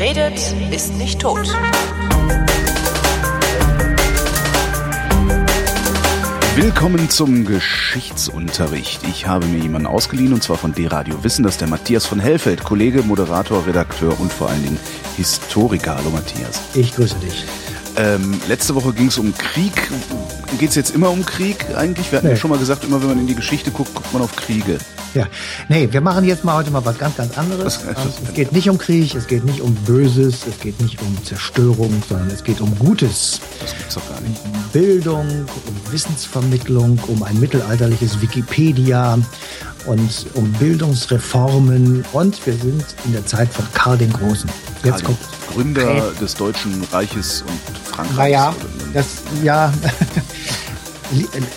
[0.00, 1.46] Wer redet, ist nicht tot.
[6.56, 9.02] Willkommen zum Geschichtsunterricht.
[9.06, 12.18] Ich habe mir jemanden ausgeliehen und zwar von D-Radio Wissen, das ist der Matthias von
[12.18, 14.80] Hellfeld, Kollege, Moderator, Redakteur und vor allen Dingen
[15.18, 15.96] Historiker.
[15.96, 16.62] Hallo Matthias.
[16.72, 17.44] Ich grüße dich.
[17.98, 19.90] Ähm, letzte Woche ging es um Krieg.
[20.58, 22.10] Geht es jetzt immer um Krieg eigentlich?
[22.10, 22.32] Wir hatten nee.
[22.32, 24.78] ja schon mal gesagt, immer wenn man in die Geschichte guckt, guckt man auf Kriege.
[25.14, 25.26] Ja,
[25.68, 27.80] nee, wir machen jetzt mal heute mal was ganz, ganz anderes.
[28.24, 32.02] es geht nicht um Krieg, es geht nicht um Böses, es geht nicht um Zerstörung,
[32.08, 33.40] sondern es geht um Gutes.
[33.60, 34.40] Das gibt's doch gar nicht.
[34.44, 39.18] Um Bildung, um Wissensvermittlung, um ein mittelalterliches Wikipedia
[39.86, 44.48] und um Bildungsreformen und wir sind in der Zeit von Karl den Großen.
[44.84, 45.18] Jetzt kommt
[45.52, 46.02] Gründer hey.
[46.20, 48.16] des Deutschen Reiches und Frankreichs.
[48.16, 48.54] Naja,
[48.94, 49.72] das, ja,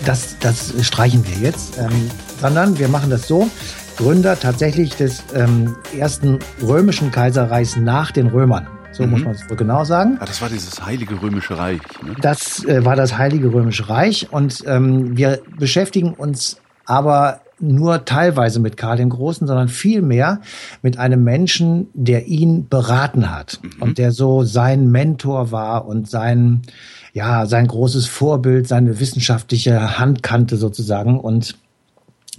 [0.05, 2.09] das, das streichen wir jetzt, ähm,
[2.41, 3.49] sondern wir machen das so.
[3.97, 8.67] Gründer tatsächlich des ähm, ersten römischen Kaiserreichs nach den Römern.
[8.91, 9.11] So mhm.
[9.11, 10.17] muss man es wohl genau sagen.
[10.19, 11.81] Ah, das war dieses Heilige Römische Reich.
[12.03, 12.15] Ne?
[12.21, 18.59] Das äh, war das Heilige Römische Reich und ähm, wir beschäftigen uns aber nur teilweise
[18.59, 20.41] mit Karl den Großen, sondern vielmehr
[20.81, 23.81] mit einem Menschen, der ihn beraten hat mhm.
[23.81, 26.63] und der so sein Mentor war und sein,
[27.13, 31.19] ja, sein großes Vorbild, seine wissenschaftliche Handkante sozusagen.
[31.19, 31.55] Und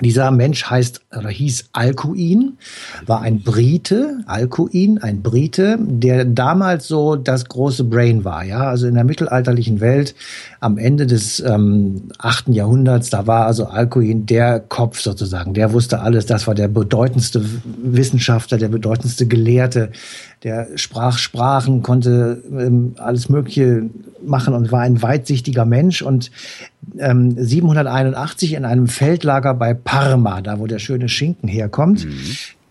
[0.00, 2.58] dieser Mensch heißt oder hieß Alcuin,
[3.06, 8.89] war ein Brite, Alcuin, ein Brite, der damals so das große Brain war, ja, also
[8.89, 10.17] in der mittelalterlichen Welt
[10.58, 12.48] am Ende des ähm, 8.
[12.48, 17.45] Jahrhunderts, da war also Alcuin der Kopf sozusagen, der wusste alles, das war der bedeutendste
[17.80, 19.92] Wissenschaftler, der bedeutendste Gelehrte,
[20.45, 23.89] der sprach Sprachen, konnte ähm, alles Mögliche
[24.23, 26.31] machen und war ein weitsichtiger Mensch und
[26.98, 32.12] ähm, 781 in einem Feldlager bei Parma, da wo der schöne Schinken herkommt, mhm.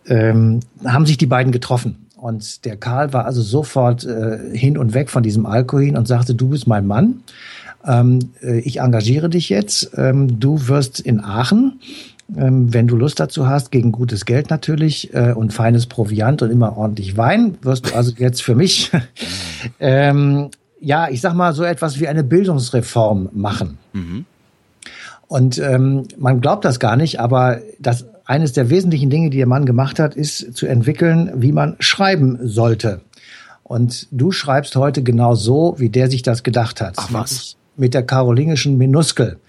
[0.08, 2.08] ähm, haben sich die beiden getroffen.
[2.16, 6.36] Und der Karl war also sofort äh, hin und weg von diesem Alkohol und sagte,
[6.36, 7.24] du bist mein Mann.
[7.86, 9.92] Ähm, äh, ich engagiere dich jetzt.
[9.98, 11.82] Ähm, du wirst in Aachen
[12.28, 16.78] wenn du Lust dazu hast, gegen gutes Geld natürlich äh, und feines Proviant und immer
[16.78, 18.92] ordentlich Wein, wirst du also jetzt für mich
[19.80, 20.50] ähm,
[20.84, 23.78] ja, ich sag mal, so etwas wie eine Bildungsreform machen.
[23.94, 24.26] Mhm.
[25.28, 29.48] Und ähm, man glaubt das gar nicht, aber das eines der wesentlichen Dinge, die der
[29.48, 33.02] Mann gemacht hat, ist zu entwickeln, wie man schreiben sollte.
[33.64, 36.96] Und du schreibst heute genau so, wie der sich das gedacht hat.
[36.98, 37.56] Ach was?
[37.76, 39.40] Mit der karolingischen Minuskel.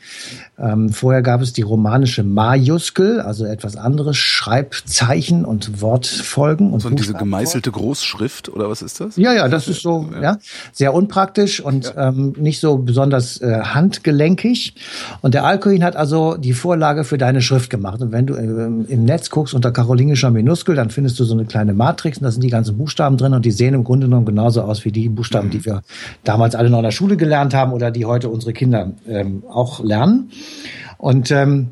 [0.56, 6.72] Ähm, vorher gab es die romanische Majuskel, also etwas anderes, Schreibzeichen und Wortfolgen.
[6.72, 9.16] Und so und diese gemeißelte Großschrift oder was ist das?
[9.16, 10.38] Ja, ja, das ist so, ja, ja
[10.72, 12.08] sehr unpraktisch und ja.
[12.08, 14.74] ähm, nicht so besonders äh, handgelenkig.
[15.22, 18.00] Und der Alkoin hat also die Vorlage für deine Schrift gemacht.
[18.00, 21.46] Und wenn du äh, im Netz guckst unter karolingischer Minuskel, dann findest du so eine
[21.46, 24.26] kleine Matrix und da sind die ganzen Buchstaben drin und die sehen im Grunde genommen
[24.26, 25.52] genauso aus wie die Buchstaben, mhm.
[25.52, 25.82] die wir
[26.22, 29.82] damals alle noch in der Schule gelernt haben oder die heute unsere Kinder ähm, auch
[29.82, 30.30] lernen.
[30.98, 31.70] Und ähm,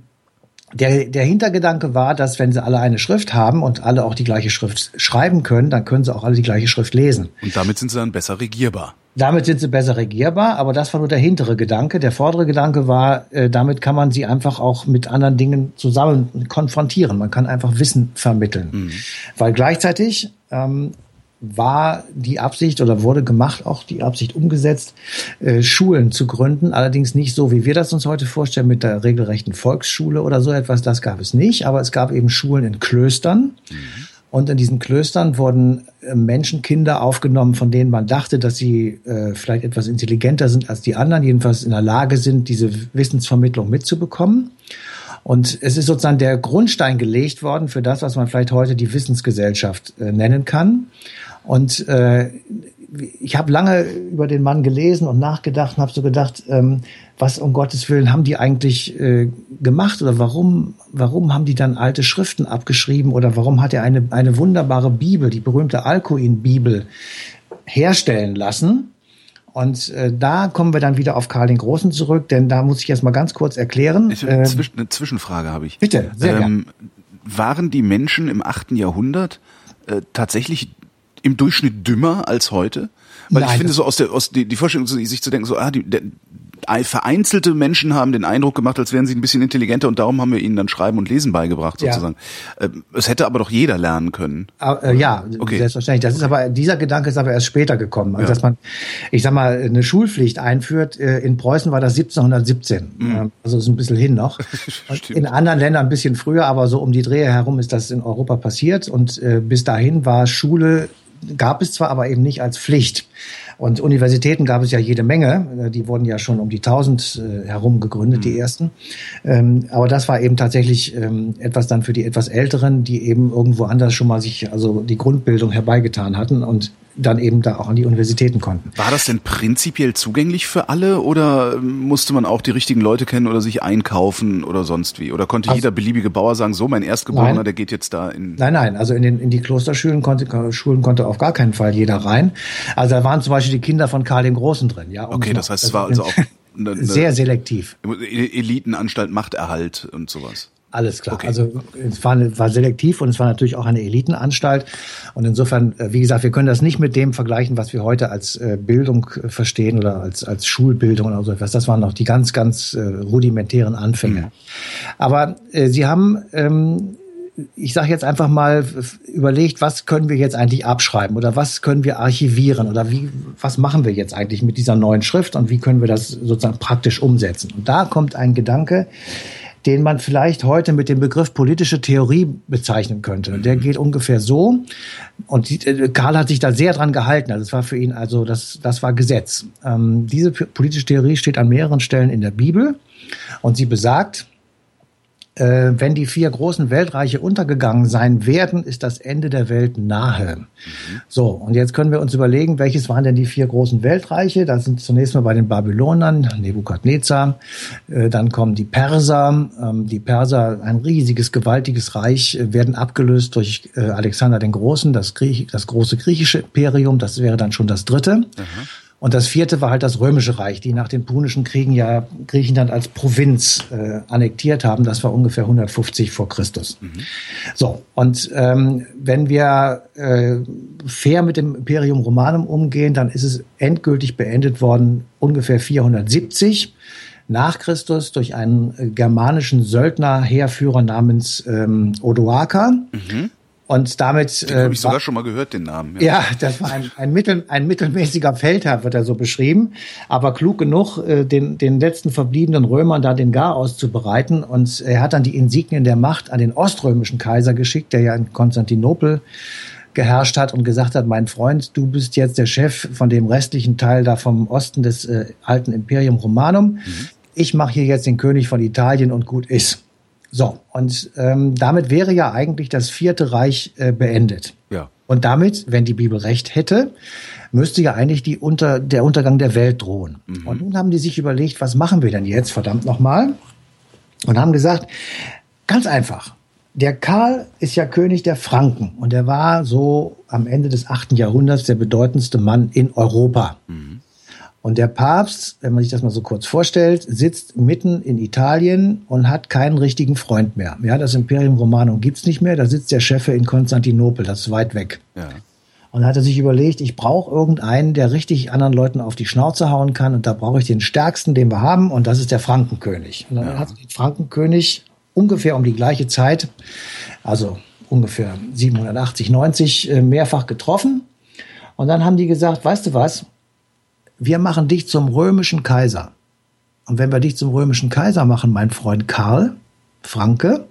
[0.75, 4.25] der, der Hintergedanke war, dass wenn sie alle eine Schrift haben und alle auch die
[4.25, 7.29] gleiche Schrift schreiben können, dann können sie auch alle die gleiche Schrift lesen.
[7.43, 8.95] Und damit sind sie dann besser regierbar.
[9.15, 12.01] Damit sind sie besser regierbar, aber das war nur der hintere Gedanke.
[12.01, 16.49] Der vordere Gedanke war, äh, damit kann man sie einfach auch mit anderen Dingen zusammen
[16.49, 17.19] konfrontieren.
[17.19, 18.69] Man kann einfach Wissen vermitteln.
[18.73, 18.91] Mhm.
[19.37, 20.93] Weil gleichzeitig ähm,
[21.43, 24.95] war die Absicht oder wurde gemacht, auch die Absicht umgesetzt,
[25.41, 26.73] äh, Schulen zu gründen.
[26.73, 30.53] Allerdings nicht so, wie wir das uns heute vorstellen, mit der regelrechten Volksschule oder so
[30.53, 30.83] etwas.
[30.83, 31.67] Das gab es nicht.
[31.67, 33.55] Aber es gab eben Schulen in Klöstern.
[33.71, 33.77] Mhm.
[34.31, 39.35] Und in diesen Klöstern wurden äh, Menschenkinder aufgenommen, von denen man dachte, dass sie äh,
[39.35, 44.53] vielleicht etwas intelligenter sind als die anderen, jedenfalls in der Lage sind, diese Wissensvermittlung mitzubekommen.
[45.25, 48.93] Und es ist sozusagen der Grundstein gelegt worden für das, was man vielleicht heute die
[48.93, 50.87] Wissensgesellschaft äh, nennen kann.
[51.45, 52.31] Und äh,
[53.21, 56.83] ich habe lange über den Mann gelesen und nachgedacht und habe so gedacht, ähm,
[57.19, 59.31] was um Gottes Willen haben die eigentlich äh,
[59.63, 64.05] gemacht oder warum, warum haben die dann alte Schriften abgeschrieben oder warum hat er eine,
[64.11, 66.87] eine wunderbare Bibel, die berühmte Alcuin-Bibel,
[67.65, 68.89] herstellen lassen?
[69.53, 72.83] Und äh, da kommen wir dann wieder auf Karl den Großen zurück, denn da muss
[72.83, 74.11] ich erst mal ganz kurz erklären.
[74.11, 74.45] Ich, ähm,
[74.77, 75.79] eine Zwischenfrage habe ich.
[75.79, 76.67] Bitte, sehr ähm, gern.
[77.25, 79.41] Waren die Menschen im achten Jahrhundert
[79.87, 80.75] äh, tatsächlich
[81.23, 82.91] im Durchschnitt dümmer als heute?
[83.31, 85.57] Weil Nein, ich finde so aus der aus die, die Vorstellung sich zu denken so
[85.57, 86.03] ah die, der,
[86.83, 90.33] vereinzelte Menschen haben den Eindruck gemacht, als wären sie ein bisschen intelligenter und darum haben
[90.33, 92.17] wir ihnen dann Schreiben und Lesen beigebracht sozusagen.
[92.61, 92.67] Ja.
[92.67, 94.47] Ähm, es hätte aber doch jeder lernen können.
[94.61, 95.59] Äh, ja, okay.
[95.59, 96.03] selbstverständlich.
[96.03, 98.29] Das ist aber dieser Gedanke ist aber erst später gekommen, also ja.
[98.29, 98.59] dass man,
[99.11, 100.99] ich sag mal, eine Schulpflicht einführt.
[100.99, 103.33] Äh, in Preußen war das 1717, mhm.
[103.43, 104.39] also ist ein bisschen hin noch.
[105.09, 108.03] in anderen Ländern ein bisschen früher, aber so um die Drehe herum ist das in
[108.03, 110.89] Europa passiert und äh, bis dahin war Schule
[111.37, 113.07] gab es zwar, aber eben nicht als Pflicht.
[113.59, 115.71] Und Universitäten gab es ja jede Menge.
[115.71, 118.23] Die wurden ja schon um die 1000 äh, herum gegründet, mhm.
[118.23, 118.71] die ersten.
[119.25, 123.31] Ähm, aber das war eben tatsächlich ähm, etwas dann für die etwas Älteren, die eben
[123.31, 127.69] irgendwo anders schon mal sich also die Grundbildung herbeigetan hatten und dann eben da auch
[127.69, 128.73] an die Universitäten konnten.
[128.77, 133.27] War das denn prinzipiell zugänglich für alle oder musste man auch die richtigen Leute kennen
[133.27, 135.13] oder sich einkaufen oder sonst wie?
[135.13, 138.11] Oder konnte also, jeder beliebige Bauer sagen, so mein Erstgeborener, nein, der geht jetzt da
[138.11, 138.35] in...
[138.37, 141.75] Nein, nein, also in, den, in die Klosterschulen konnte, Schulen konnte auf gar keinen Fall
[141.75, 142.33] jeder rein.
[142.77, 144.91] Also da waren zum Beispiel die Kinder von Karl dem Großen drin.
[144.91, 146.13] Ja, okay, das heißt, es war also auch
[146.57, 147.77] eine, eine sehr selektiv.
[147.83, 150.51] Elitenanstalt Machterhalt und sowas.
[150.73, 151.17] Alles klar.
[151.17, 151.27] Okay.
[151.27, 151.53] Also
[151.87, 154.65] es war, war selektiv und es war natürlich auch eine Elitenanstalt.
[155.13, 158.11] Und insofern, äh, wie gesagt, wir können das nicht mit dem vergleichen, was wir heute
[158.11, 161.53] als äh, Bildung äh, verstehen oder als, als Schulbildung oder so etwas.
[161.53, 164.21] Das waren noch die ganz, ganz rudimentären Anfänge.
[164.21, 164.31] Mhm.
[164.97, 166.97] Aber äh, sie haben ähm,
[167.57, 168.65] ich sage jetzt einfach mal,
[169.07, 173.09] überlegt, was können wir jetzt eigentlich abschreiben oder was können wir archivieren oder wie,
[173.41, 176.59] was machen wir jetzt eigentlich mit dieser neuen Schrift und wie können wir das sozusagen
[176.59, 177.51] praktisch umsetzen.
[177.57, 178.87] Und da kommt ein Gedanke,
[179.67, 183.39] den man vielleicht heute mit dem Begriff politische Theorie bezeichnen könnte.
[183.39, 184.59] Der geht ungefähr so.
[185.27, 187.33] Und äh, Karl hat sich da sehr dran gehalten.
[187.33, 189.47] Also das war für ihn also das, das war Gesetz.
[189.65, 192.77] Ähm, diese politische Theorie steht an mehreren Stellen in der Bibel
[193.41, 194.27] und sie besagt,
[195.35, 200.37] äh, wenn die vier großen Weltreiche untergegangen sein werden, ist das Ende der Welt nahe.
[200.37, 200.47] Mhm.
[201.09, 204.45] So, und jetzt können wir uns überlegen, welches waren denn die vier großen Weltreiche?
[204.45, 207.39] Das sind zunächst mal bei den Babylonern, Nebukadnezar,
[207.89, 213.35] äh, dann kommen die Perser, ähm, die Perser, ein riesiges, gewaltiges Reich, äh, werden abgelöst
[213.37, 217.67] durch äh, Alexander den Großen, das, Griech, das große griechische Imperium, das wäre dann schon
[217.67, 218.17] das dritte.
[218.17, 218.27] Mhm.
[219.03, 222.71] Und das vierte war halt das Römische Reich, die nach den Punischen Kriegen ja Griechenland
[222.71, 224.85] als Provinz äh, annektiert haben.
[224.85, 226.79] Das war ungefähr 150 vor Christus.
[226.81, 226.93] Mhm.
[227.57, 230.37] So, und ähm, wenn wir äh,
[230.87, 236.73] fair mit dem Imperium Romanum umgehen, dann ist es endgültig beendet worden ungefähr 470
[237.27, 242.71] nach Christus durch einen äh, germanischen Söldnerheerführer namens ähm, Odoaker.
[242.93, 243.31] Mhm.
[243.67, 244.43] Und damit.
[244.43, 245.97] Den äh, habe ich sogar schon mal gehört, den Namen.
[246.01, 249.73] Ja, ja das war ein, ein, mittel, ein mittelmäßiger Feldherr, wird er so beschrieben,
[250.09, 254.45] aber klug genug, äh, den, den letzten verbliebenen Römern da den Garaus zu bereiten.
[254.45, 258.15] Und er hat dann die Insignien der Macht an den oströmischen Kaiser geschickt, der ja
[258.15, 259.21] in Konstantinopel
[259.95, 263.77] geherrscht hat und gesagt hat, mein Freund, du bist jetzt der Chef von dem restlichen
[263.77, 266.75] Teil da vom Osten des äh, alten Imperium Romanum.
[266.85, 267.09] Mhm.
[267.35, 269.82] Ich mache hier jetzt den König von Italien und gut ist.
[270.35, 274.55] So, und ähm, damit wäre ja eigentlich das Vierte Reich äh, beendet.
[274.71, 274.89] Ja.
[275.07, 276.91] Und damit, wenn die Bibel recht hätte,
[277.53, 280.21] müsste ja eigentlich die unter, der Untergang der Welt drohen.
[280.27, 280.47] Mhm.
[280.47, 283.35] Und nun haben die sich überlegt, was machen wir denn jetzt, verdammt nochmal?
[284.27, 284.87] Und haben gesagt,
[285.67, 286.35] ganz einfach,
[286.73, 291.17] der Karl ist ja König der Franken und er war so am Ende des achten
[291.17, 293.59] Jahrhunderts der bedeutendste Mann in Europa.
[293.67, 294.01] Mhm.
[294.63, 299.03] Und der Papst, wenn man sich das mal so kurz vorstellt, sitzt mitten in Italien
[299.09, 300.77] und hat keinen richtigen Freund mehr.
[300.83, 304.51] Ja, das Imperium Romanum gibt's nicht mehr, da sitzt der Chef in Konstantinopel, das ist
[304.53, 305.01] weit weg.
[305.17, 305.29] Ja.
[305.91, 309.27] Und da hat er sich überlegt, ich brauche irgendeinen, der richtig anderen Leuten auf die
[309.27, 310.15] Schnauze hauen kann.
[310.15, 313.27] Und da brauche ich den stärksten, den wir haben, und das ist der Frankenkönig.
[313.29, 313.59] Und dann ja.
[313.59, 316.49] hat den Frankenkönig ungefähr um die gleiche Zeit,
[317.23, 317.59] also
[317.91, 321.03] ungefähr 780, 90, äh, mehrfach getroffen.
[321.77, 323.27] Und dann haben die gesagt, weißt du was,
[324.25, 326.13] wir machen dich zum römischen Kaiser.
[326.87, 329.55] Und wenn wir dich zum römischen Kaiser machen, mein Freund Karl,
[330.03, 330.67] Franke,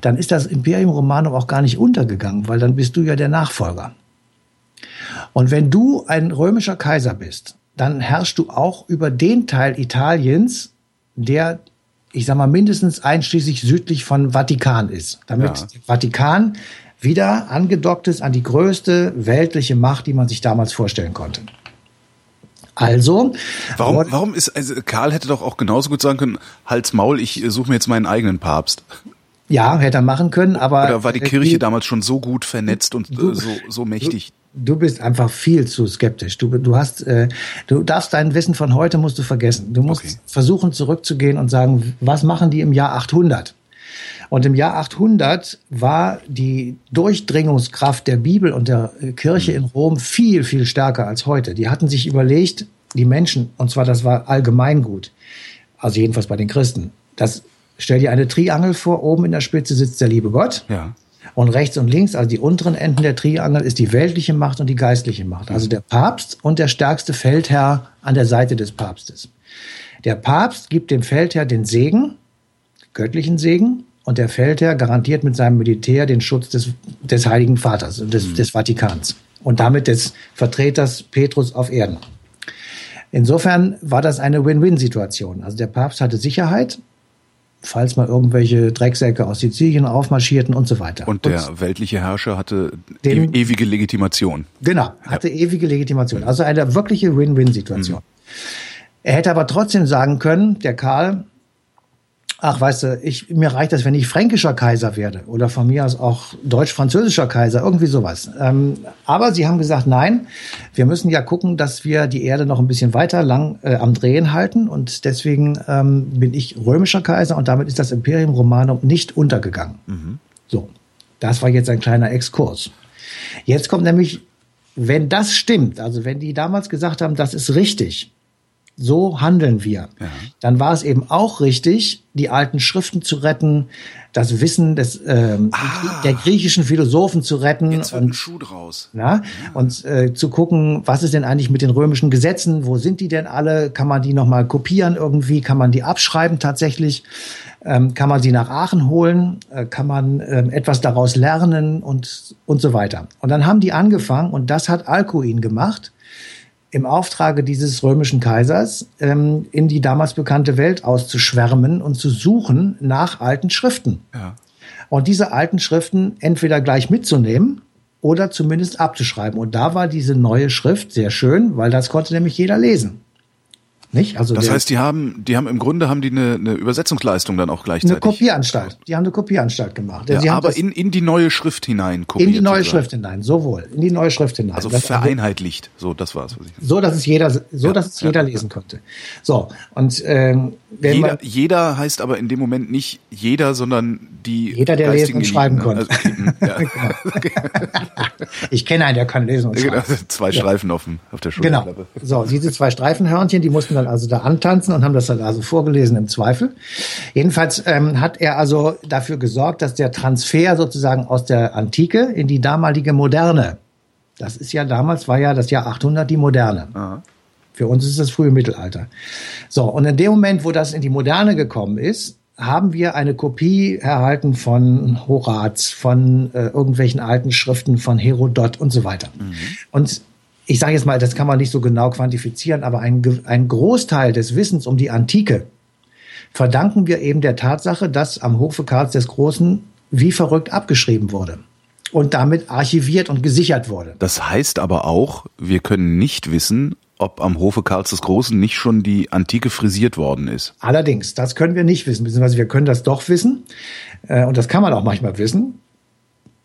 [0.00, 3.28] dann ist das Imperium Romanum auch gar nicht untergegangen, weil dann bist du ja der
[3.28, 3.94] Nachfolger.
[5.32, 10.72] Und wenn du ein römischer Kaiser bist, dann herrschst du auch über den Teil Italiens,
[11.16, 11.58] der,
[12.12, 15.20] ich sag mal, mindestens einschließlich südlich von Vatikan ist.
[15.26, 15.66] Damit ja.
[15.86, 16.56] Vatikan
[17.00, 21.40] wieder angedockt ist an die größte weltliche Macht, die man sich damals vorstellen konnte.
[22.74, 23.34] Also.
[23.76, 27.42] Warum, warum ist, also Karl hätte doch auch genauso gut sagen können, Hals Maul, ich
[27.48, 28.82] suche mir jetzt meinen eigenen Papst.
[29.48, 30.84] Ja, hätte er machen können, aber.
[30.84, 34.32] Oder war die Kirche die, damals schon so gut vernetzt und du, so, so mächtig?
[34.54, 36.38] Du, du, bist einfach viel zu skeptisch.
[36.38, 37.28] Du, du hast, äh,
[37.66, 39.74] du darfst dein Wissen von heute musst du vergessen.
[39.74, 40.14] Du musst okay.
[40.26, 43.54] versuchen zurückzugehen und sagen, was machen die im Jahr 800?
[44.32, 50.42] Und im Jahr 800 war die Durchdringungskraft der Bibel und der Kirche in Rom viel,
[50.42, 51.52] viel stärker als heute.
[51.52, 55.12] Die hatten sich überlegt, die Menschen, und zwar das war allgemeingut,
[55.76, 57.42] also jedenfalls bei den Christen, das
[57.76, 60.64] stell dir eine Triangel vor, oben in der Spitze sitzt der liebe Gott.
[60.70, 60.94] Ja.
[61.34, 64.66] Und rechts und links, also die unteren Enden der Triangel, ist die weltliche Macht und
[64.66, 65.50] die geistliche Macht.
[65.50, 69.28] Also der Papst und der stärkste Feldherr an der Seite des Papstes.
[70.06, 72.16] Der Papst gibt dem Feldherr den Segen,
[72.94, 76.70] göttlichen Segen, und der Feldherr garantiert mit seinem Militär den Schutz des,
[77.02, 78.34] des Heiligen Vaters, des, mhm.
[78.34, 79.16] des Vatikans.
[79.42, 81.98] und damit des Vertreters Petrus auf Erden.
[83.10, 85.44] Insofern war das eine Win-Win-Situation.
[85.44, 86.78] Also der Papst hatte Sicherheit,
[87.60, 91.06] falls mal irgendwelche Drecksäcke aus Sizilien aufmarschierten und so weiter.
[91.06, 92.72] Und der und weltliche Herrscher hatte
[93.04, 94.46] den, ewige Legitimation.
[94.62, 95.46] Genau, hatte ja.
[95.46, 96.24] ewige Legitimation.
[96.24, 97.98] Also eine wirkliche Win-Win-Situation.
[97.98, 98.02] Mhm.
[99.04, 101.24] Er hätte aber trotzdem sagen können, der Karl,
[102.44, 105.84] ach weißt du, ich, mir reicht das, wenn ich fränkischer Kaiser werde oder von mir
[105.84, 108.28] aus auch deutsch-französischer Kaiser, irgendwie sowas.
[108.38, 110.26] Ähm, aber sie haben gesagt, nein,
[110.74, 113.94] wir müssen ja gucken, dass wir die Erde noch ein bisschen weiter lang äh, am
[113.94, 118.80] Drehen halten und deswegen ähm, bin ich römischer Kaiser und damit ist das Imperium Romanum
[118.82, 119.76] nicht untergegangen.
[119.86, 120.18] Mhm.
[120.48, 120.68] So,
[121.20, 122.70] das war jetzt ein kleiner Exkurs.
[123.44, 124.20] Jetzt kommt nämlich,
[124.74, 128.11] wenn das stimmt, also wenn die damals gesagt haben, das ist richtig,
[128.76, 129.88] so handeln wir.
[130.00, 130.06] Ja.
[130.40, 133.68] Dann war es eben auch richtig, die alten Schriften zu retten,
[134.12, 138.38] das Wissen des ähm, ah, der griechischen Philosophen zu retten jetzt wird und ein Schuh
[138.38, 138.90] draus.
[138.92, 139.22] Na, ja.
[139.54, 142.66] und äh, zu gucken, was ist denn eigentlich mit den römischen Gesetzen?
[142.66, 143.70] Wo sind die denn alle?
[143.70, 145.40] Kann man die noch mal kopieren irgendwie?
[145.40, 147.04] Kann man die abschreiben tatsächlich?
[147.64, 149.38] Ähm, kann man sie nach Aachen holen?
[149.50, 153.06] Äh, kann man ähm, etwas daraus lernen und und so weiter?
[153.20, 155.92] Und dann haben die angefangen und das hat Alcuin gemacht
[156.72, 162.76] im Auftrage dieses römischen Kaisers ähm, in die damals bekannte Welt auszuschwärmen und zu suchen
[162.80, 164.00] nach alten Schriften.
[164.14, 164.34] Ja.
[164.88, 167.60] Und diese alten Schriften entweder gleich mitzunehmen
[168.00, 169.38] oder zumindest abzuschreiben.
[169.38, 173.01] Und da war diese neue Schrift sehr schön, weil das konnte nämlich jeder lesen.
[173.94, 174.18] Nicht?
[174.18, 177.50] Also das heißt, die haben, die haben im Grunde haben die eine, eine Übersetzungsleistung dann
[177.50, 177.92] auch gleichzeitig.
[177.92, 178.78] Eine Kopieranstalt.
[178.88, 180.08] Die haben eine Kopieranstalt gemacht.
[180.08, 182.28] Ja, aber in, in die neue Schrift hinein kopiert.
[182.28, 182.84] In die neue sozusagen.
[182.84, 183.68] Schrift hinein, sowohl.
[183.74, 184.56] In die neue Schrift hinein.
[184.56, 185.70] Also das, vereinheitlicht.
[185.76, 186.36] So, das war's.
[186.60, 188.80] So, dass es jeder, so, ja, dass es ja, jeder lesen konnte.
[189.22, 189.48] So.
[189.74, 194.54] Und, ähm, jeder, jeder heißt aber in dem Moment nicht jeder, sondern die.
[194.54, 195.86] Jeder, der lesen und schreiben konnte.
[195.88, 196.10] Also,
[197.20, 197.38] genau.
[198.50, 199.84] ich kenne einen, der kann lesen und genau, schreiben.
[199.86, 201.64] Genau, zwei Streifen auf, dem, auf der Schulter.
[201.64, 201.86] Genau.
[202.02, 205.42] So, diese zwei Streifenhörnchen, die mussten dann also da antanzen und haben das dann also
[205.42, 206.54] vorgelesen im Zweifel.
[207.14, 212.26] Jedenfalls ähm, hat er also dafür gesorgt, dass der Transfer sozusagen aus der Antike in
[212.26, 213.58] die damalige Moderne,
[214.18, 216.68] das ist ja damals, war ja das Jahr 800 die Moderne.
[216.74, 217.02] Aha.
[217.52, 218.86] Für uns ist das frühe Mittelalter.
[219.48, 223.14] So, und in dem Moment, wo das in die Moderne gekommen ist, haben wir eine
[223.14, 229.08] Kopie erhalten von Horaz, von äh, irgendwelchen alten Schriften von Herodot und so weiter.
[229.18, 229.34] Mhm.
[229.70, 230.00] Und
[230.46, 234.12] ich sage jetzt mal, das kann man nicht so genau quantifizieren, aber ein, ein Großteil
[234.12, 235.46] des Wissens um die Antike
[236.32, 241.38] verdanken wir eben der Tatsache, dass am Hofe Karls des Großen wie verrückt abgeschrieben wurde
[241.92, 243.94] und damit archiviert und gesichert wurde.
[243.98, 248.54] Das heißt aber auch, wir können nicht wissen, ob am Hofe Karls des Großen nicht
[248.54, 250.54] schon die Antike frisiert worden ist.
[250.60, 253.44] Allerdings, das können wir nicht wissen, beziehungsweise wir können das doch wissen.
[254.08, 255.60] Äh, und das kann man auch manchmal wissen,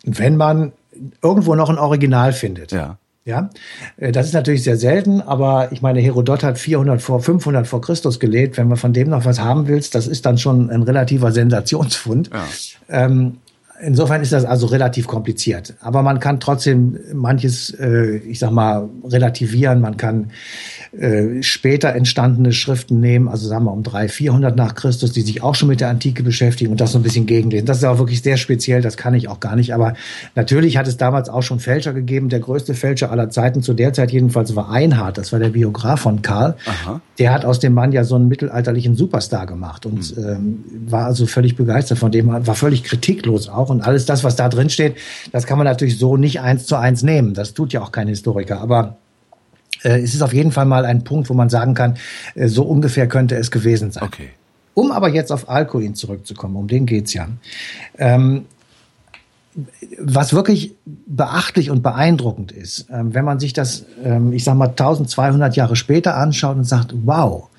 [0.03, 0.73] wenn man
[1.21, 2.71] irgendwo noch ein Original findet.
[2.71, 2.97] Ja.
[3.27, 3.49] Ja,
[3.97, 7.81] äh, das ist natürlich sehr selten, aber ich meine, Herodot hat 400 vor 500 vor
[7.81, 8.57] Christus gelebt.
[8.57, 12.29] Wenn man von dem noch was haben willst, das ist dann schon ein relativer Sensationsfund.
[12.33, 12.45] Ja.
[12.87, 13.37] Ähm,
[13.79, 15.75] insofern ist das also relativ kompliziert.
[15.81, 19.81] Aber man kann trotzdem manches, äh, ich sag mal, relativieren.
[19.81, 20.31] Man kann
[20.91, 25.43] äh, später entstandene Schriften nehmen, also sagen wir um 300, 400 nach Christus, die sich
[25.43, 27.65] auch schon mit der Antike beschäftigen und das so ein bisschen gegenlesen.
[27.65, 29.73] Das ist auch wirklich sehr speziell, das kann ich auch gar nicht.
[29.73, 29.93] Aber
[30.35, 32.29] natürlich hat es damals auch schon Fälscher gegeben.
[32.29, 35.17] Der größte Fälscher aller Zeiten, zu der Zeit jedenfalls, war Einhard.
[35.17, 36.55] Das war der Biograf von Karl.
[36.65, 37.01] Aha.
[37.19, 40.23] Der hat aus dem Mann ja so einen mittelalterlichen Superstar gemacht und mhm.
[40.23, 43.69] ähm, war also völlig begeistert von dem, war völlig kritiklos auch.
[43.69, 44.95] Und alles das, was da drin steht,
[45.31, 47.33] das kann man natürlich so nicht eins zu eins nehmen.
[47.33, 48.61] Das tut ja auch kein Historiker.
[48.61, 48.97] Aber
[49.83, 51.95] äh, es ist auf jeden Fall mal ein Punkt, wo man sagen kann,
[52.35, 54.03] äh, so ungefähr könnte es gewesen sein.
[54.03, 54.29] Okay.
[54.73, 57.27] Um aber jetzt auf Alkoholin zurückzukommen, um den geht's ja.
[57.97, 58.45] Ähm,
[59.99, 64.67] was wirklich beachtlich und beeindruckend ist, ähm, wenn man sich das, ähm, ich sag mal,
[64.67, 67.49] 1200 Jahre später anschaut und sagt, wow,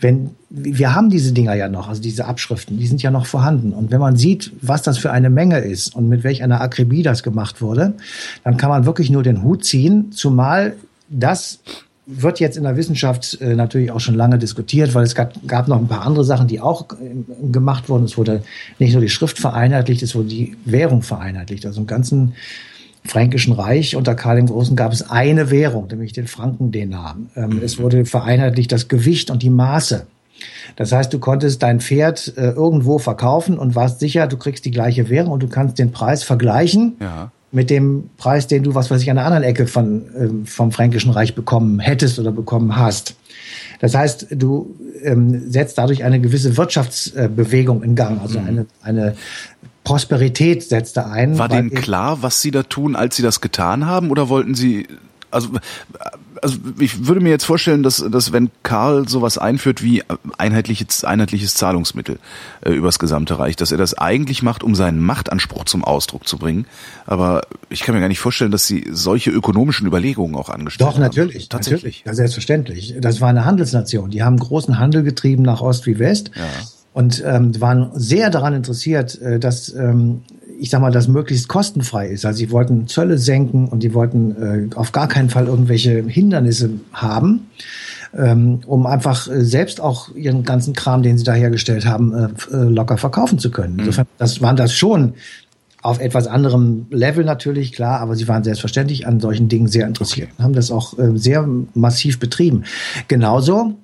[0.00, 3.72] wenn wir haben diese Dinger ja noch, also diese Abschriften, die sind ja noch vorhanden.
[3.72, 7.02] Und wenn man sieht, was das für eine Menge ist und mit welch einer Akribie
[7.02, 7.94] das gemacht wurde,
[8.42, 10.74] dann kann man wirklich nur den Hut ziehen, zumal
[11.08, 11.60] das
[12.06, 15.68] wird jetzt in der Wissenschaft äh, natürlich auch schon lange diskutiert, weil es gab, gab
[15.68, 18.04] noch ein paar andere Sachen, die auch äh, gemacht wurden.
[18.04, 18.42] Es wurde
[18.78, 21.64] nicht nur die Schrift vereinheitlicht, es wurde die Währung vereinheitlicht.
[21.64, 22.34] Also im ganzen
[23.06, 27.16] Fränkischen Reich unter Karl dem Großen gab es eine Währung, nämlich den Frankendenar.
[27.36, 30.06] Ähm, es wurde vereinheitlicht das Gewicht und die Maße.
[30.76, 34.72] Das heißt, du konntest dein Pferd äh, irgendwo verkaufen und warst sicher, du kriegst die
[34.72, 36.96] gleiche Währung und du kannst den Preis vergleichen.
[37.00, 40.46] Ja mit dem Preis, den du, was weiß ich, an der anderen Ecke von, äh,
[40.46, 43.14] vom Fränkischen Reich bekommen hättest oder bekommen hast.
[43.80, 48.46] Das heißt, du ähm, setzt dadurch eine gewisse Wirtschaftsbewegung in Gang, also mhm.
[48.46, 49.16] eine, eine
[49.84, 51.38] Prosperität setzte ein.
[51.38, 54.88] War denen klar, was sie da tun, als sie das getan haben, oder wollten sie
[55.30, 55.48] also,
[56.44, 60.02] also ich würde mir jetzt vorstellen, dass, dass wenn Karl sowas einführt wie
[60.36, 62.18] einheitliches, einheitliches Zahlungsmittel
[62.60, 66.36] äh, übers gesamte Reich, dass er das eigentlich macht, um seinen Machtanspruch zum Ausdruck zu
[66.36, 66.66] bringen.
[67.06, 70.96] Aber ich kann mir gar nicht vorstellen, dass sie solche ökonomischen Überlegungen auch angestellt haben.
[70.96, 71.48] Doch, natürlich.
[71.48, 71.80] Tatsächlich.
[71.82, 72.04] Natürlich.
[72.04, 72.94] Ja, selbstverständlich.
[73.00, 74.10] Das war eine Handelsnation.
[74.10, 76.30] Die haben großen Handel getrieben nach Ost wie West.
[76.36, 76.42] Ja
[76.94, 80.22] und ähm, waren sehr daran interessiert, äh, dass ähm,
[80.58, 82.24] ich sag mal, das möglichst kostenfrei ist.
[82.24, 86.70] Also sie wollten Zölle senken und die wollten äh, auf gar keinen Fall irgendwelche Hindernisse
[86.92, 87.50] haben,
[88.16, 92.28] ähm, um einfach äh, selbst auch ihren ganzen Kram, den sie da hergestellt haben, äh,
[92.52, 93.74] äh locker verkaufen zu können.
[93.74, 93.80] Mhm.
[93.80, 95.14] Insofern, das waren das schon
[95.82, 100.30] auf etwas anderem Level natürlich, klar, aber sie waren selbstverständlich an solchen Dingen sehr interessiert
[100.32, 100.42] okay.
[100.42, 102.64] haben das auch äh, sehr massiv betrieben.
[103.08, 103.74] Genauso,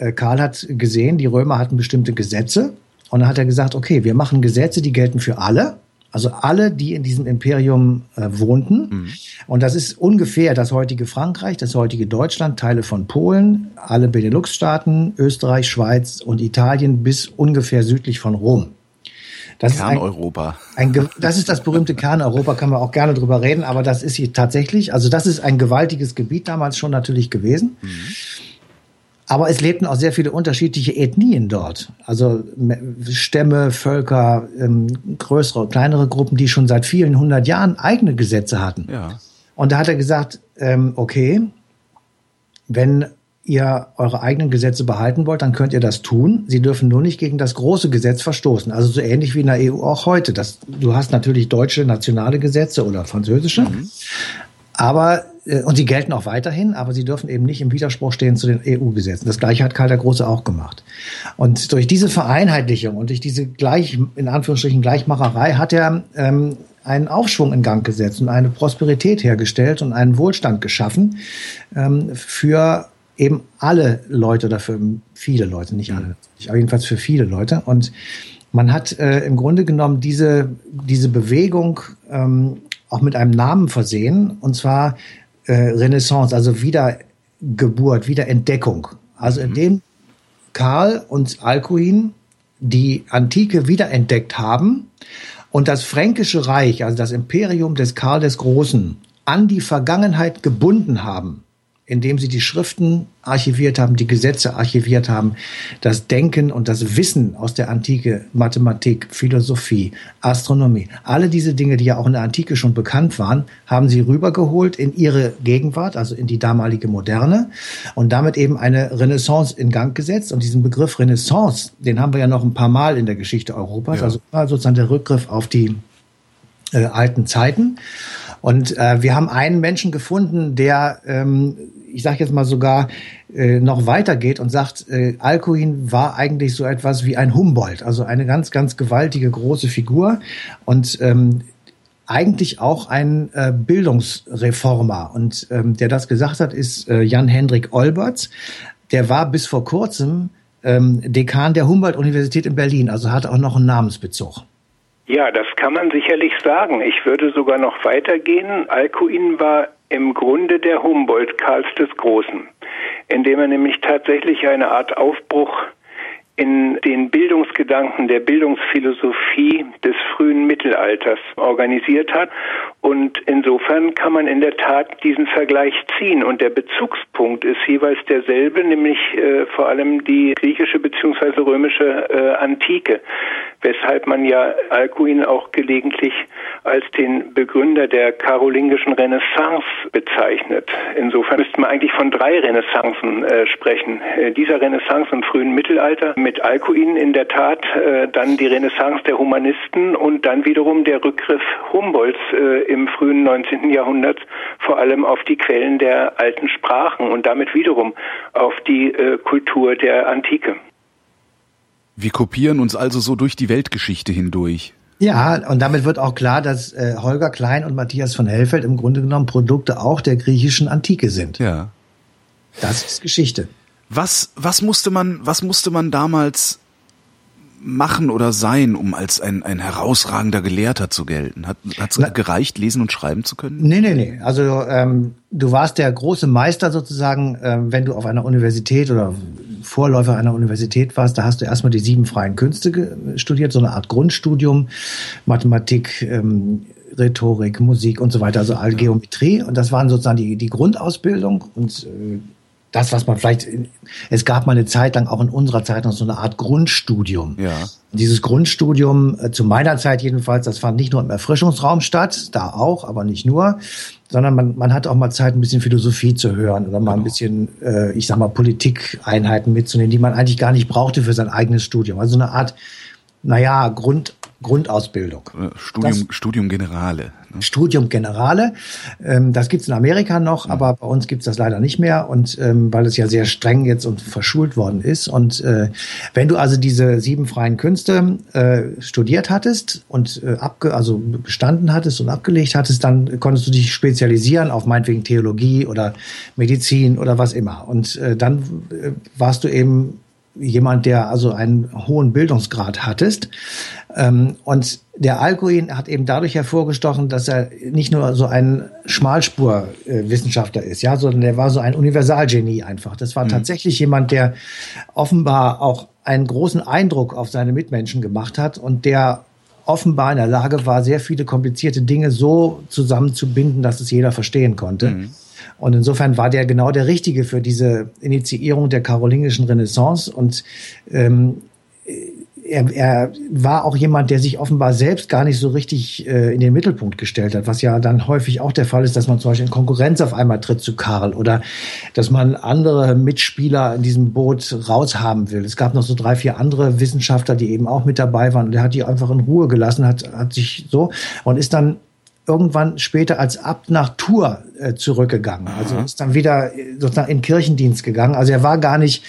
[0.00, 2.72] äh, Karl hat gesehen, die Römer hatten bestimmte Gesetze
[3.10, 5.76] und dann hat er gesagt, okay, wir machen Gesetze, die gelten für alle
[6.12, 8.88] also alle, die in diesem Imperium äh, wohnten.
[8.90, 9.08] Mhm.
[9.46, 15.14] Und das ist ungefähr das heutige Frankreich, das heutige Deutschland, Teile von Polen, alle Benelux-Staaten,
[15.18, 18.68] Österreich, Schweiz und Italien bis ungefähr südlich von Rom.
[19.60, 20.56] Das Kerneuropa.
[20.74, 24.02] Ein, ein, das ist das berühmte Kerneuropa, kann man auch gerne drüber reden, aber das
[24.02, 27.76] ist hier tatsächlich, also das ist ein gewaltiges Gebiet damals schon natürlich gewesen.
[27.82, 27.88] Mhm.
[29.30, 31.92] Aber es lebten auch sehr viele unterschiedliche Ethnien dort.
[32.04, 32.42] Also
[33.08, 38.88] Stämme, Völker, ähm, größere, kleinere Gruppen, die schon seit vielen hundert Jahren eigene Gesetze hatten.
[38.90, 39.20] Ja.
[39.54, 41.42] Und da hat er gesagt, ähm, okay,
[42.66, 43.06] wenn
[43.44, 46.42] ihr eure eigenen Gesetze behalten wollt, dann könnt ihr das tun.
[46.48, 48.72] Sie dürfen nur nicht gegen das große Gesetz verstoßen.
[48.72, 50.32] Also so ähnlich wie in der EU auch heute.
[50.32, 53.62] Das, du hast natürlich deutsche nationale Gesetze oder französische.
[53.62, 53.88] Mhm.
[54.72, 58.46] Aber, und sie gelten auch weiterhin, aber sie dürfen eben nicht im Widerspruch stehen zu
[58.46, 59.26] den EU-Gesetzen.
[59.26, 60.84] Das gleiche hat Karl der Große auch gemacht.
[61.36, 67.08] Und durch diese Vereinheitlichung und durch diese gleich, in Anführungsstrichen Gleichmacherei hat er ähm, einen
[67.08, 71.18] Aufschwung in Gang gesetzt und eine Prosperität hergestellt und einen Wohlstand geschaffen
[71.74, 74.78] ähm, für eben alle Leute oder für
[75.12, 77.62] viele Leute, nicht alle, aber jedenfalls für viele Leute.
[77.66, 77.92] Und
[78.52, 84.38] man hat äh, im Grunde genommen diese, diese Bewegung ähm, auch mit einem Namen versehen,
[84.40, 84.96] und zwar
[85.50, 88.86] äh, Renaissance, also Wiedergeburt, Wiederentdeckung.
[89.16, 89.46] Also mhm.
[89.48, 89.82] indem
[90.52, 92.14] Karl und Alcuin
[92.60, 94.90] die Antike wiederentdeckt haben
[95.50, 101.02] und das Fränkische Reich, also das Imperium des Karl des Großen, an die Vergangenheit gebunden
[101.02, 101.42] haben,
[101.90, 105.34] indem sie die Schriften archiviert haben, die Gesetze archiviert haben,
[105.80, 111.86] das Denken und das Wissen aus der Antike, Mathematik, Philosophie, Astronomie, alle diese Dinge, die
[111.86, 116.14] ja auch in der Antike schon bekannt waren, haben sie rübergeholt in ihre Gegenwart, also
[116.14, 117.50] in die damalige Moderne
[117.96, 120.32] und damit eben eine Renaissance in Gang gesetzt.
[120.32, 123.56] Und diesen Begriff Renaissance, den haben wir ja noch ein paar Mal in der Geschichte
[123.56, 124.04] Europas, ja.
[124.04, 125.74] also sozusagen der Rückgriff auf die
[126.72, 127.78] äh, alten Zeiten.
[128.42, 131.56] Und äh, wir haben einen Menschen gefunden, der ähm,
[131.92, 132.88] ich sage jetzt mal sogar
[133.34, 138.04] äh, noch weitergeht und sagt, äh, Alcuin war eigentlich so etwas wie ein Humboldt, also
[138.04, 140.20] eine ganz, ganz gewaltige große Figur
[140.64, 141.42] und ähm,
[142.06, 145.12] eigentlich auch ein äh, Bildungsreformer.
[145.14, 148.30] Und ähm, der das gesagt hat, ist äh, Jan-Hendrik Olberts.
[148.90, 150.30] Der war bis vor kurzem
[150.64, 154.42] ähm, Dekan der Humboldt-Universität in Berlin, also hat auch noch einen Namensbezug.
[155.06, 156.82] Ja, das kann man sicherlich sagen.
[156.82, 158.68] Ich würde sogar noch weitergehen.
[158.68, 162.48] Alcuin war im Grunde der Humboldt Karls des Großen,
[163.08, 165.52] indem er nämlich tatsächlich eine Art Aufbruch
[166.40, 172.30] in den Bildungsgedanken der Bildungsphilosophie des frühen Mittelalters organisiert hat.
[172.80, 176.24] Und insofern kann man in der Tat diesen Vergleich ziehen.
[176.24, 181.40] Und der Bezugspunkt ist jeweils derselbe, nämlich äh, vor allem die griechische bzw.
[181.40, 183.02] römische äh, Antike,
[183.62, 186.14] weshalb man ja Alcuin auch gelegentlich
[186.64, 190.68] als den Begründer der karolingischen Renaissance bezeichnet.
[190.96, 194.00] Insofern müsste man eigentlich von drei Renaissancen äh, sprechen.
[194.16, 199.02] Äh, dieser Renaissance im frühen Mittelalter mit Alcuin in der Tat, äh, dann die Renaissance
[199.04, 201.42] der Humanisten und dann wiederum der Rückgriff
[201.72, 203.70] Humboldts äh, im frühen 19.
[203.70, 204.20] Jahrhundert
[204.58, 207.94] vor allem auf die Quellen der alten Sprachen und damit wiederum
[208.32, 210.56] auf die äh, Kultur der Antike.
[212.00, 214.72] Wir kopieren uns also so durch die Weltgeschichte hindurch.
[215.00, 218.76] Ja, und damit wird auch klar, dass äh, Holger Klein und Matthias von Hellfeld im
[218.76, 221.38] Grunde genommen Produkte auch der griechischen Antike sind.
[221.38, 221.70] Ja.
[222.60, 223.48] Das ist Geschichte.
[223.88, 226.59] Was, was musste man, was musste man damals
[227.62, 231.46] machen oder sein, um als ein, ein herausragender Gelehrter zu gelten?
[231.46, 231.56] Hat
[231.90, 233.58] es gereicht, lesen und schreiben zu können?
[233.60, 234.20] Nee, nee, nee.
[234.22, 239.14] Also ähm, du warst der große Meister sozusagen, ähm, wenn du auf einer Universität oder
[239.62, 243.72] Vorläufer einer Universität warst, da hast du erstmal die sieben freien Künste studiert, so eine
[243.72, 244.68] Art Grundstudium,
[245.26, 246.66] Mathematik, ähm,
[246.98, 249.42] Rhetorik, Musik und so weiter, also Allgeometrie.
[249.42, 252.18] Und das waren sozusagen die, die Grundausbildung und äh,
[252.72, 253.48] das, was man vielleicht,
[254.10, 257.36] es gab mal eine Zeit lang auch in unserer Zeit noch so eine Art Grundstudium.
[257.38, 257.68] Ja.
[257.92, 262.50] Dieses Grundstudium, äh, zu meiner Zeit jedenfalls, das fand nicht nur im Erfrischungsraum statt, da
[262.50, 263.58] auch, aber nicht nur,
[264.08, 267.00] sondern man, man hat auch mal Zeit, ein bisschen Philosophie zu hören oder mal genau.
[267.00, 271.12] ein bisschen, äh, ich sag mal, Politikeinheiten mitzunehmen, die man eigentlich gar nicht brauchte für
[271.12, 271.98] sein eigenes Studium.
[271.98, 272.54] Also eine Art,
[273.24, 275.22] naja, Grund, Grundausbildung.
[275.56, 277.12] Studium, das, Studium Generale.
[277.34, 277.42] Ne?
[277.42, 278.54] Studium Generale.
[279.04, 280.52] Ähm, das gibt's in Amerika noch, ja.
[280.52, 282.08] aber bei uns gibt's das leider nicht mehr.
[282.08, 285.08] Und ähm, weil es ja sehr streng jetzt und verschult worden ist.
[285.08, 285.68] Und äh,
[286.14, 291.72] wenn du also diese sieben freien Künste äh, studiert hattest und äh, abge also bestanden
[291.72, 295.92] hattest und abgelegt hattest, dann konntest du dich spezialisieren auf meinetwegen Theologie oder
[296.36, 297.68] Medizin oder was immer.
[297.68, 298.38] Und äh, dann
[298.70, 300.00] äh, warst du eben
[300.34, 303.28] jemand, der also einen hohen Bildungsgrad hattest.
[303.96, 310.62] Ähm, und der Alcuin hat eben dadurch hervorgestochen, dass er nicht nur so ein Schmalspurwissenschaftler
[310.62, 312.96] ist, ja, sondern der war so ein Universalgenie einfach.
[312.96, 313.30] Das war mhm.
[313.30, 314.34] tatsächlich jemand, der
[314.94, 319.24] offenbar auch einen großen Eindruck auf seine Mitmenschen gemacht hat und der
[319.66, 324.56] offenbar in der Lage war, sehr viele komplizierte Dinge so zusammenzubinden, dass es jeder verstehen
[324.56, 324.90] konnte.
[324.90, 325.10] Mhm.
[325.58, 330.10] Und insofern war der genau der Richtige für diese Initiierung der karolingischen Renaissance.
[330.12, 330.44] Und
[330.90, 331.42] ähm,
[332.50, 336.40] er, er war auch jemand, der sich offenbar selbst gar nicht so richtig äh, in
[336.40, 339.30] den Mittelpunkt gestellt hat, was ja dann häufig auch der Fall ist, dass man zum
[339.30, 341.42] Beispiel in Konkurrenz auf einmal tritt zu Karl oder
[341.94, 345.44] dass man andere Mitspieler in diesem Boot raushaben will.
[345.44, 348.54] Es gab noch so drei, vier andere Wissenschaftler, die eben auch mit dabei waren und
[348.54, 350.90] er hat die einfach in Ruhe gelassen, hat, hat sich so
[351.24, 351.76] und ist dann
[352.26, 355.48] irgendwann später als Abt nach Tours äh, zurückgegangen.
[355.48, 358.14] Also ist dann wieder äh, sozusagen in Kirchendienst gegangen.
[358.14, 359.04] Also er war gar nicht,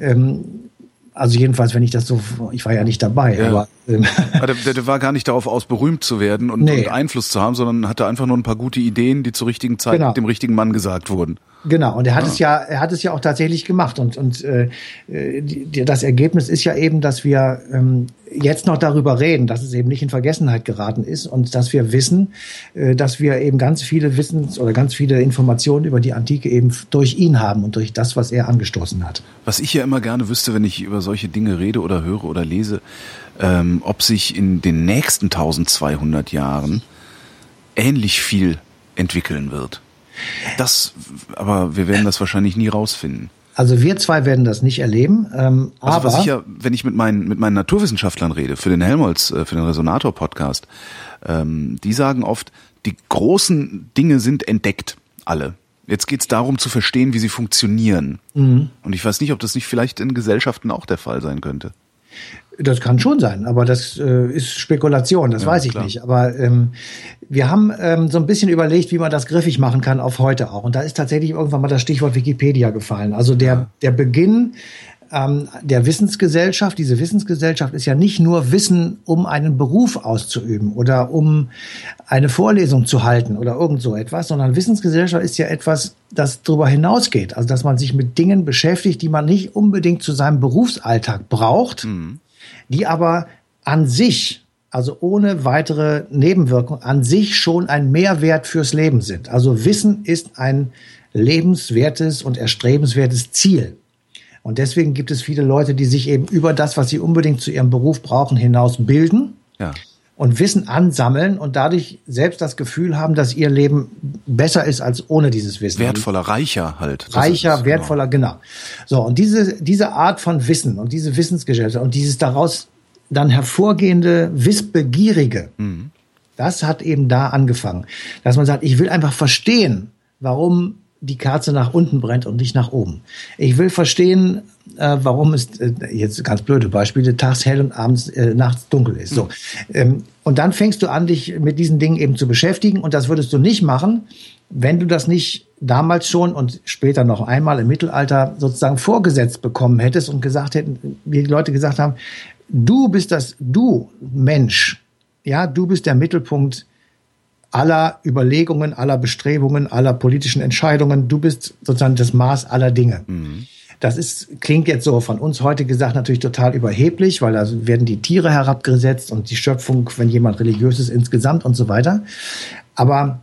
[0.00, 0.70] ähm,
[1.14, 2.20] also jedenfalls, wenn ich das so,
[2.52, 3.48] ich war ja nicht dabei, ja.
[3.48, 4.06] aber ähm,
[4.64, 6.86] der, der, war gar nicht darauf aus, berühmt zu werden und, nee.
[6.86, 9.78] und, Einfluss zu haben, sondern hatte einfach nur ein paar gute Ideen, die zur richtigen
[9.78, 10.12] Zeit genau.
[10.12, 11.38] dem richtigen Mann gesagt wurden.
[11.64, 12.28] Genau, und er hat ah.
[12.28, 13.98] es ja, er hat es ja auch tatsächlich gemacht.
[13.98, 14.68] Und, und äh,
[15.08, 19.72] die, das Ergebnis ist ja eben, dass wir ähm, jetzt noch darüber reden, dass es
[19.74, 22.32] eben nicht in Vergessenheit geraten ist und dass wir wissen,
[22.74, 26.72] äh, dass wir eben ganz viele Wissens- oder ganz viele Informationen über die Antike eben
[26.90, 29.22] durch ihn haben und durch das, was er angestoßen hat.
[29.44, 32.44] Was ich ja immer gerne wüsste, wenn ich über solche Dinge rede oder höre oder
[32.44, 32.80] lese,
[33.38, 36.82] ähm, ob sich in den nächsten 1200 Jahren
[37.76, 38.58] ähnlich viel
[38.96, 39.81] entwickeln wird.
[40.58, 40.92] Das,
[41.36, 43.30] aber wir werden das wahrscheinlich nie rausfinden.
[43.54, 45.26] Also wir zwei werden das nicht erleben.
[45.34, 48.70] Ähm, also aber was ich ja, wenn ich mit meinen mit meinen Naturwissenschaftlern rede für
[48.70, 50.66] den Helmholtz, äh, für den Resonator Podcast,
[51.26, 52.50] ähm, die sagen oft,
[52.86, 55.54] die großen Dinge sind entdeckt, alle.
[55.86, 58.20] Jetzt geht's darum zu verstehen, wie sie funktionieren.
[58.34, 58.70] Mhm.
[58.82, 61.72] Und ich weiß nicht, ob das nicht vielleicht in Gesellschaften auch der Fall sein könnte.
[62.58, 65.84] Das kann schon sein, aber das äh, ist Spekulation, das ja, weiß ich klar.
[65.84, 66.02] nicht.
[66.02, 66.72] Aber ähm,
[67.28, 70.50] wir haben ähm, so ein bisschen überlegt, wie man das griffig machen kann auf heute
[70.50, 70.64] auch.
[70.64, 73.14] Und da ist tatsächlich irgendwann mal das Stichwort Wikipedia gefallen.
[73.14, 73.70] Also der, ja.
[73.80, 74.52] der Beginn
[75.12, 81.10] ähm, der Wissensgesellschaft, diese Wissensgesellschaft ist ja nicht nur Wissen, um einen Beruf auszuüben oder
[81.10, 81.50] um
[82.06, 86.66] eine Vorlesung zu halten oder irgend so etwas, sondern Wissensgesellschaft ist ja etwas, das darüber
[86.66, 87.36] hinausgeht.
[87.36, 91.84] Also dass man sich mit Dingen beschäftigt, die man nicht unbedingt zu seinem Berufsalltag braucht.
[91.84, 92.18] Mhm
[92.68, 93.26] die aber
[93.64, 99.28] an sich, also ohne weitere Nebenwirkung, an sich schon ein Mehrwert fürs Leben sind.
[99.28, 100.72] Also Wissen ist ein
[101.12, 103.76] lebenswertes und erstrebenswertes Ziel.
[104.42, 107.50] Und deswegen gibt es viele Leute, die sich eben über das, was sie unbedingt zu
[107.50, 109.34] ihrem Beruf brauchen, hinaus bilden.
[109.60, 109.72] Ja
[110.22, 113.90] und Wissen ansammeln und dadurch selbst das Gefühl haben, dass ihr Leben
[114.24, 115.80] besser ist als ohne dieses Wissen.
[115.80, 117.08] Wertvoller, reicher halt.
[117.16, 118.34] reicher, ist, wertvoller, genau.
[118.34, 118.40] genau.
[118.86, 122.68] So, und diese, diese Art von Wissen und diese Wissensgesellschaft und dieses daraus
[123.10, 125.90] dann hervorgehende Wissbegierige, mhm.
[126.36, 127.88] das hat eben da angefangen.
[128.22, 132.54] Dass man sagt, ich will einfach verstehen, warum die Kerze nach unten brennt und nicht
[132.54, 133.00] nach oben.
[133.38, 134.42] Ich will verstehen,
[134.76, 138.96] äh, warum es, äh, jetzt ganz blöde Beispiele, tags hell und abends, äh, nachts dunkel
[138.96, 139.14] ist.
[139.14, 139.28] So.
[139.72, 143.08] Ähm, und dann fängst du an, dich mit diesen Dingen eben zu beschäftigen und das
[143.08, 144.02] würdest du nicht machen,
[144.50, 149.78] wenn du das nicht damals schon und später noch einmal im Mittelalter sozusagen vorgesetzt bekommen
[149.78, 151.94] hättest und gesagt hätten, wie die Leute gesagt haben,
[152.48, 154.82] du bist das, du Mensch,
[155.24, 156.66] ja, du bist der Mittelpunkt
[157.50, 161.08] aller Überlegungen, aller Bestrebungen, aller politischen Entscheidungen.
[161.08, 163.04] Du bist sozusagen das Maß aller Dinge.
[163.06, 163.46] Mhm.
[163.82, 167.84] Das ist, klingt jetzt so von uns heute gesagt natürlich total überheblich, weil da werden
[167.84, 172.04] die Tiere herabgesetzt und die Schöpfung, wenn jemand religiös ist, insgesamt und so weiter.
[172.76, 173.22] Aber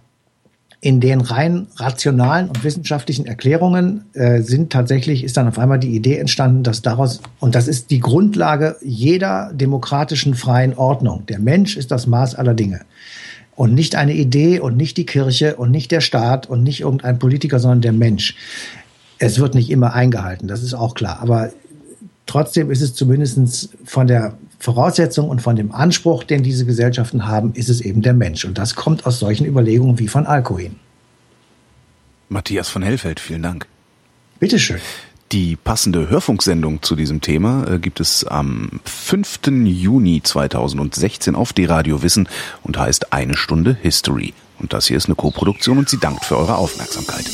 [0.81, 5.95] in den rein rationalen und wissenschaftlichen Erklärungen äh, sind tatsächlich, ist dann auf einmal die
[5.95, 11.25] Idee entstanden, dass daraus, und das ist die Grundlage jeder demokratischen freien Ordnung.
[11.27, 12.81] Der Mensch ist das Maß aller Dinge.
[13.55, 17.17] Und nicht eine Idee und nicht die Kirche und nicht der Staat und nicht irgendein
[17.17, 18.35] Politiker, sondern der Mensch.
[19.19, 21.19] Es wird nicht immer eingehalten, das ist auch klar.
[21.21, 21.51] Aber
[22.25, 27.53] trotzdem ist es zumindest von der Voraussetzung und von dem Anspruch, den diese Gesellschaften haben,
[27.53, 28.45] ist es eben der Mensch.
[28.45, 30.71] Und das kommt aus solchen Überlegungen wie von Alkohol.
[32.29, 33.67] Matthias von Hellfeld, vielen Dank.
[34.39, 34.79] Bitteschön.
[35.31, 39.41] Die passende Hörfunksendung zu diesem Thema äh, gibt es am 5.
[39.65, 42.27] Juni 2016 auf D-Radio Wissen
[42.63, 44.33] und heißt Eine Stunde History.
[44.57, 47.25] Und das hier ist eine Koproduktion und sie dankt für eure Aufmerksamkeit.